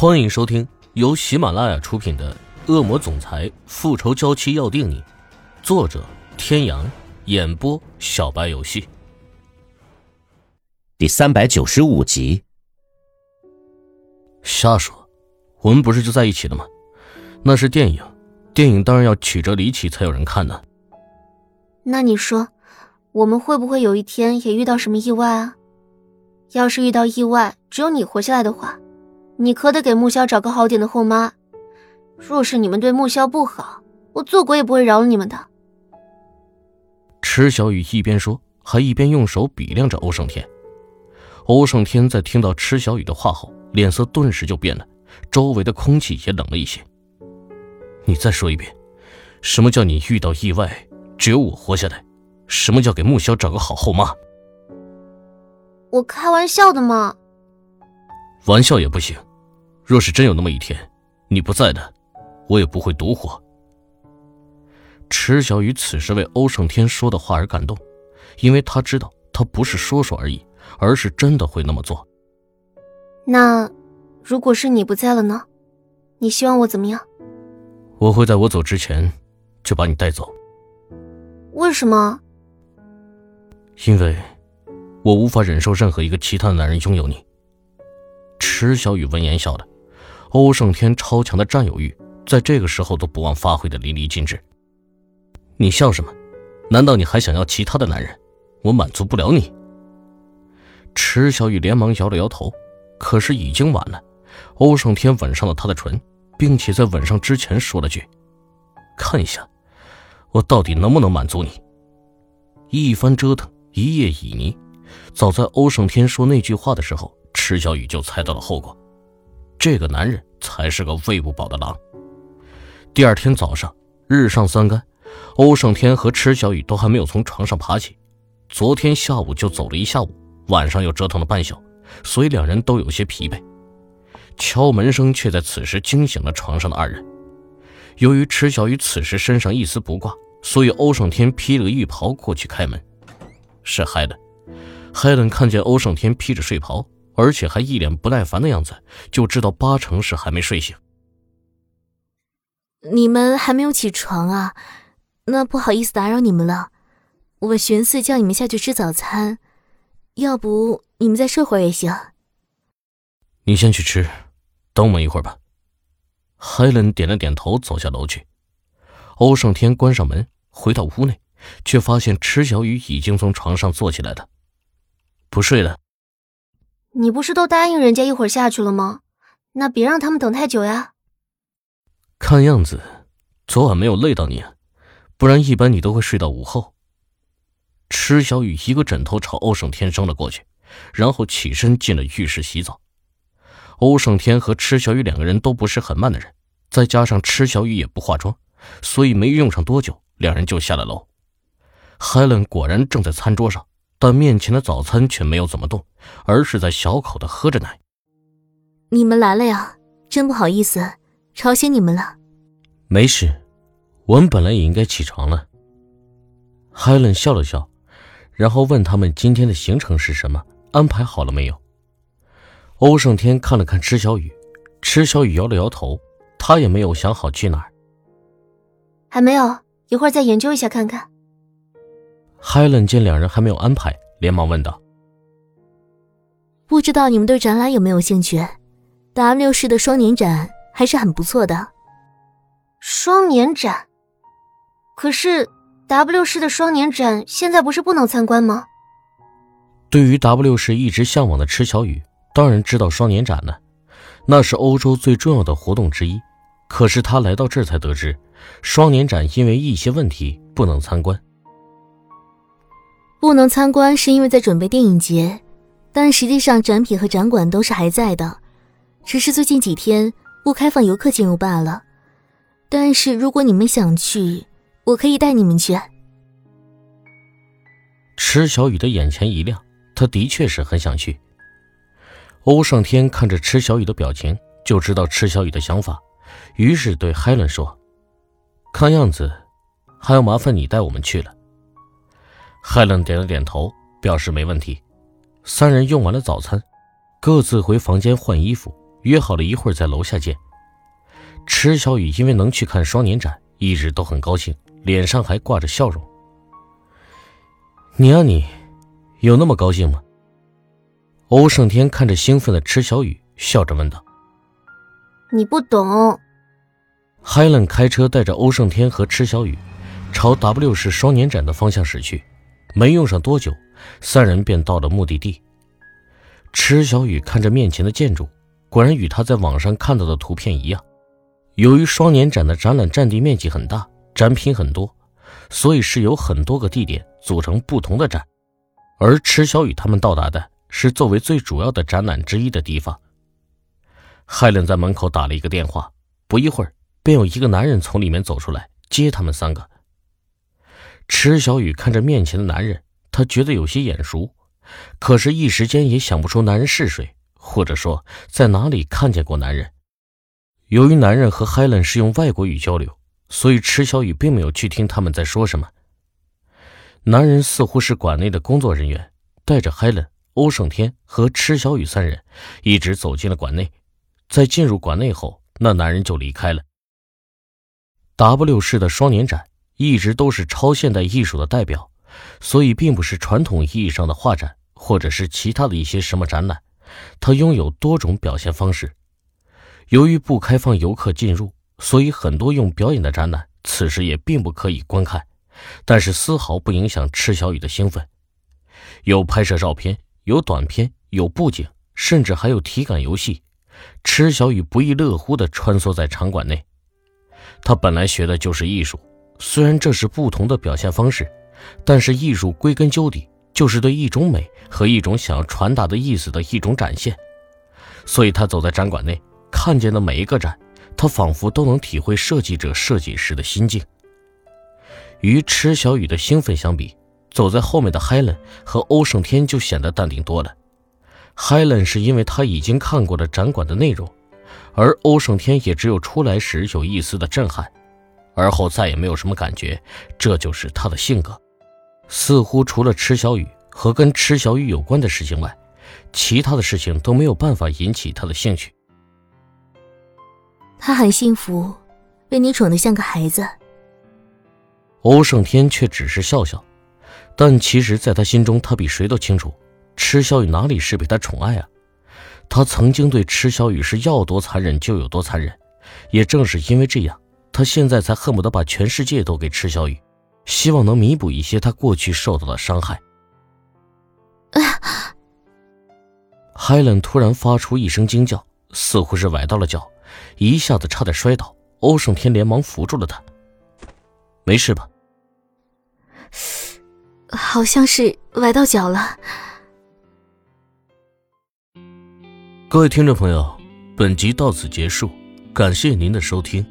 [0.00, 2.34] 欢迎收听由喜马拉雅出品的
[2.72, 4.98] 《恶魔总裁复仇娇妻要定你》，
[5.62, 6.02] 作者：
[6.38, 6.90] 天阳，
[7.26, 8.88] 演播：小白游戏。
[10.96, 12.42] 第三百九十五集。
[14.42, 15.06] 瞎说，
[15.60, 16.64] 我们不是就在一起的吗？
[17.42, 18.02] 那是电影，
[18.54, 20.62] 电影当然要曲折离奇才有人看呢。
[21.82, 22.48] 那你说，
[23.12, 25.56] 我们会不会有一天也遇到什么意外啊？
[26.52, 28.80] 要是遇到意外，只有你活下来的话，
[29.42, 31.32] 你可得给木萧找个好点的后妈。
[32.18, 33.80] 若是你们对木萧不好，
[34.12, 35.46] 我做鬼也不会饶了你们的。
[37.22, 40.46] 池小雨一边说，还一边用手比量着欧胜天。
[41.46, 44.86] 欧胜天在听到池小雨的话后，脸色顿时就变了，
[45.30, 46.82] 周围的空气也冷了一些。
[48.04, 48.70] 你再说一遍，
[49.40, 50.70] 什么叫你遇到意外
[51.16, 52.04] 只有我活下来？
[52.46, 54.12] 什么叫给木萧找个好后妈？
[55.88, 57.16] 我开玩笑的嘛。
[58.46, 59.16] 玩笑也不行。
[59.90, 60.78] 若是真有那么一天，
[61.26, 61.92] 你不在的，
[62.48, 63.42] 我也不会独活。
[65.08, 67.76] 池小雨此时为欧胜天说的话而感动，
[68.38, 70.46] 因为他知道他不是说说而已，
[70.78, 72.06] 而是真的会那么做。
[73.26, 73.68] 那，
[74.22, 75.42] 如果是你不在了呢？
[76.18, 77.00] 你希望我怎么样？
[77.98, 79.12] 我会在我走之前，
[79.64, 80.32] 就把你带走。
[81.54, 82.20] 为什么？
[83.86, 84.16] 因为。
[85.02, 87.26] 我无法忍受任何一个其他的男人拥有你。
[88.38, 89.66] 池小雨闻言笑了，
[90.30, 91.94] 欧胜天超强的占有欲
[92.26, 94.40] 在这个时候都不忘发挥的淋漓尽致。
[95.56, 96.12] 你笑什么？
[96.70, 98.16] 难道你还想要其他的男人？
[98.62, 99.52] 我满足不了你。
[100.94, 102.52] 池小雨连忙摇了摇头，
[102.98, 104.00] 可是已经晚了。
[104.54, 106.00] 欧胜天吻上了她的唇，
[106.38, 108.04] 并且在吻上之前说了句
[108.96, 109.46] ：“看一下，
[110.30, 111.60] 我到底能不能满足你。”
[112.70, 114.56] 一番折腾，一夜旖旎。
[115.12, 118.76] 早在欧胜天说那句话的时候，池小雨就猜到了后果。
[119.60, 121.76] 这个男人才是个喂不饱的狼。
[122.94, 123.70] 第二天早上，
[124.08, 124.82] 日上三竿，
[125.36, 127.94] 欧胜天和池小雨都还没有从床上爬起。
[128.48, 130.16] 昨天下午就走了一下午，
[130.48, 131.62] 晚上又折腾了半宿，
[132.02, 133.38] 所以两人都有些疲惫。
[134.38, 137.04] 敲门声却在此时惊醒了床上的二人。
[137.98, 140.10] 由于池小雨此时身上一丝不挂，
[140.42, 142.82] 所以欧胜天披了个浴袍过去开门。
[143.62, 144.18] 是嗨的。
[144.94, 146.82] 海伦看见欧胜天披着睡袍，
[147.20, 148.82] 而且还一脸不耐烦的样子，
[149.12, 150.74] 就知道八成是还没睡醒。
[152.90, 154.54] 你们还没有起床啊？
[155.26, 156.70] 那不好意思打扰你们了。
[157.40, 159.38] 我寻思叫你们下去吃早餐，
[160.14, 161.94] 要不你们再睡会儿也行。
[163.44, 164.08] 你先去吃，
[164.72, 165.36] 等我们一会儿吧。
[166.38, 168.26] 海伦点了点头，走下楼去。
[169.16, 171.20] 欧胜天关上门，回到屋内，
[171.66, 174.26] 却发现池小雨已经从床上坐起来了。
[175.28, 175.78] 不睡了。
[176.92, 179.00] 你不是都答应人家一会儿下去了吗？
[179.52, 180.92] 那别让他们等太久呀。
[182.18, 182.80] 看样子，
[183.46, 184.44] 昨晚没有累到你，
[185.16, 186.74] 不然一般你都会睡到午后。
[187.88, 190.44] 池小雨一个枕头朝欧胜天扔了过去，
[190.92, 192.80] 然后起身进了浴室洗澡。
[193.78, 196.34] 欧胜天和池小雨两个人都不是很慢的人，
[196.70, 198.36] 再加上池小雨也不化妆，
[198.82, 201.08] 所以没用上多久，两人就下了楼。
[201.98, 203.66] Helen 果然正在餐桌上。
[204.00, 205.84] 但面前的早餐却没有怎么动，
[206.24, 207.78] 而是在小口的喝着奶。
[208.88, 209.76] 你们来了呀，
[210.08, 210.94] 真不好意思，
[211.34, 212.16] 吵醒你们了。
[212.88, 213.30] 没事，
[214.06, 215.46] 我们本来也应该起床了。
[216.72, 217.68] 海伦笑了笑，
[218.32, 221.54] 然后问他们今天的行程是什么，安排好了没有。
[222.78, 224.32] 欧胜天看了看池小雨，
[224.80, 226.00] 池小雨摇了摇头，
[226.38, 227.70] 他也没有想好去哪儿。
[229.10, 231.10] 还没有，一会儿再研究一下看看。
[232.42, 234.80] 海伦见两人还没有安排，连忙问道
[236.66, 238.44] ：“不知道你们对展览有没有兴趣
[239.14, 241.68] ？W 市的双年展还是很不错的。
[242.80, 243.86] 双年展？
[244.96, 245.48] 可是
[245.86, 248.64] W 市的双年展现在不是不能参观吗？”
[249.90, 252.02] 对于 W 市一直向往的池小雨，
[252.34, 253.58] 当然知道双年展了，
[254.26, 256.18] 那是欧洲最重要的活动之一。
[256.68, 258.16] 可是他来到这儿才得知，
[258.62, 261.20] 双年展因为一些问题不能参观。
[263.20, 265.40] 不能参观是因为在准备电影节，
[265.92, 268.38] 但实际上展品和展馆都是还在的，
[269.04, 270.12] 只是最近几天
[270.42, 271.82] 不开放游客进入罢了。
[272.70, 274.46] 但是如果你们想去，
[274.84, 275.78] 我可以带你们去。
[278.16, 279.60] 池小雨的眼前一亮，
[279.94, 281.20] 他的确是很想去。
[282.44, 285.98] 欧胜天看着池小雨的表情，就知道池小雨的想法，
[286.56, 287.78] 于是对海伦说
[288.72, 289.30] ：“看样子，
[289.98, 291.34] 还要麻烦你带我们去了。”
[292.62, 294.80] 海伦点了点头，表示没问题。
[295.44, 296.62] 三人用完了早餐，
[297.20, 300.36] 各自回房间换衣服，约好了一会儿在楼下见。
[301.46, 306.02] 池小雨因为能去看双年展，一直都很高兴，脸上还挂着笑容。
[307.96, 308.44] 你啊你，
[309.20, 310.00] 有那么高兴吗？
[311.28, 314.04] 欧胜天看着兴奋的池小雨，笑着问道
[315.32, 316.18] ：“你不懂。”
[317.24, 319.58] Helen 开车带着欧胜天和池小雨，
[320.12, 322.22] 朝 W 市双年展的方向驶去。
[322.74, 323.52] 没用上多久，
[324.00, 325.40] 三人便到了目的地。
[326.52, 328.28] 池小雨看着面前的建筑，
[328.68, 330.84] 果然与他在网上看到的图片一样。
[331.56, 334.94] 由于双年展的展览占地面积很大，展品很多，
[335.50, 338.24] 所以是由很多个地点组成不同的展。
[338.98, 342.98] 而池小雨他们到达的是作为最主要的展览之一的地方。
[344.24, 345.90] 海伦在门口打了一个电话，
[346.26, 346.72] 不一会儿。
[347.02, 349.66] 便有一个男人从里面走出来接他们三个。
[351.10, 354.32] 池小雨看着面前的男人，他觉得有些眼熟，
[355.00, 359.72] 可是，一时间也想不出男人是谁，或者说在哪里看见过男人。
[360.68, 362.96] 由于男人和 Helen 是用外国语交流，
[363.28, 365.68] 所以池小雨并没有去听他们在说什么。
[367.02, 369.10] 男人似乎是馆内的工作人员，
[369.44, 372.22] 带着 Helen、欧胜天和池小雨三人，
[372.62, 373.72] 一直走进了馆内。
[374.28, 376.62] 在进入馆内后，那男人就离开了。
[378.14, 379.44] W 市的双年展
[379.80, 381.90] 一直都是超现代艺术的代表，
[382.38, 386.60] 所以并不是传统意义上的画展，或者是其他的一些什么展览。
[387.18, 388.92] 它拥有多种表现方式。
[389.88, 395.22] 由于不开放游客进入，所以很多用表演的展览此时也并不可以观看。
[395.86, 398.06] 但是丝毫不影响赤小雨的兴奋。
[399.04, 403.42] 有拍摄照片，有短片，有布景，甚至还有体感游戏。
[404.04, 406.62] 赤小雨不亦乐乎地穿梭在场馆内。
[407.62, 409.00] 他本来学的就是艺术，
[409.40, 411.26] 虽然这是不同的表现方式，
[411.84, 417.16] 但是艺术归根究底就是对一种美和一种想要传达的意思的一种展现。
[418.04, 419.20] 所以他走在展馆内，
[419.50, 420.56] 看见的每一个展，
[420.94, 423.82] 他仿佛都能体会设计者设计时的心境。
[425.20, 426.94] 与池小雨的兴奋相比，
[427.30, 430.54] 走在后面的 Helen 和欧胜天就显得淡定多了。
[431.34, 434.06] Helen 是因为他已经看过了展馆的内容。
[434.74, 437.70] 而欧胜天也只有出来时有一丝的震撼，
[438.40, 439.80] 而后再也没有什么感觉。
[440.18, 441.38] 这就是他的性格，
[442.08, 445.54] 似乎除了池小雨和跟池小雨有关的事情外，
[446.12, 448.74] 其他的事情都没有办法引起他的兴趣。
[450.78, 451.74] 他很幸福，
[452.28, 453.46] 被你宠得像个孩子。
[455.02, 456.62] 欧胜天却只是笑笑，
[457.36, 459.52] 但其实，在他心中，他比谁都清楚，
[459.96, 461.66] 池小雨哪里是被他宠爱啊。
[462.48, 465.52] 他曾经对池小雨是要多残忍就有多残忍，
[466.10, 467.19] 也正是因为这样，
[467.52, 470.00] 他现在才恨不得把全世界都给池小雨，
[470.44, 473.00] 希望能弥补一些他过去受到的伤害。
[476.54, 479.90] Helen 突然发出一声惊叫，似乎是崴到了脚，
[480.36, 481.54] 一下子差点摔倒。
[481.80, 483.22] 欧胜天连忙扶住了他。
[484.44, 484.88] 没事吧？
[487.30, 489.18] 好像是崴到脚了。
[492.68, 493.58] 各位听众朋友，
[493.96, 495.10] 本集到此结束，
[495.54, 496.64] 感谢您的收听。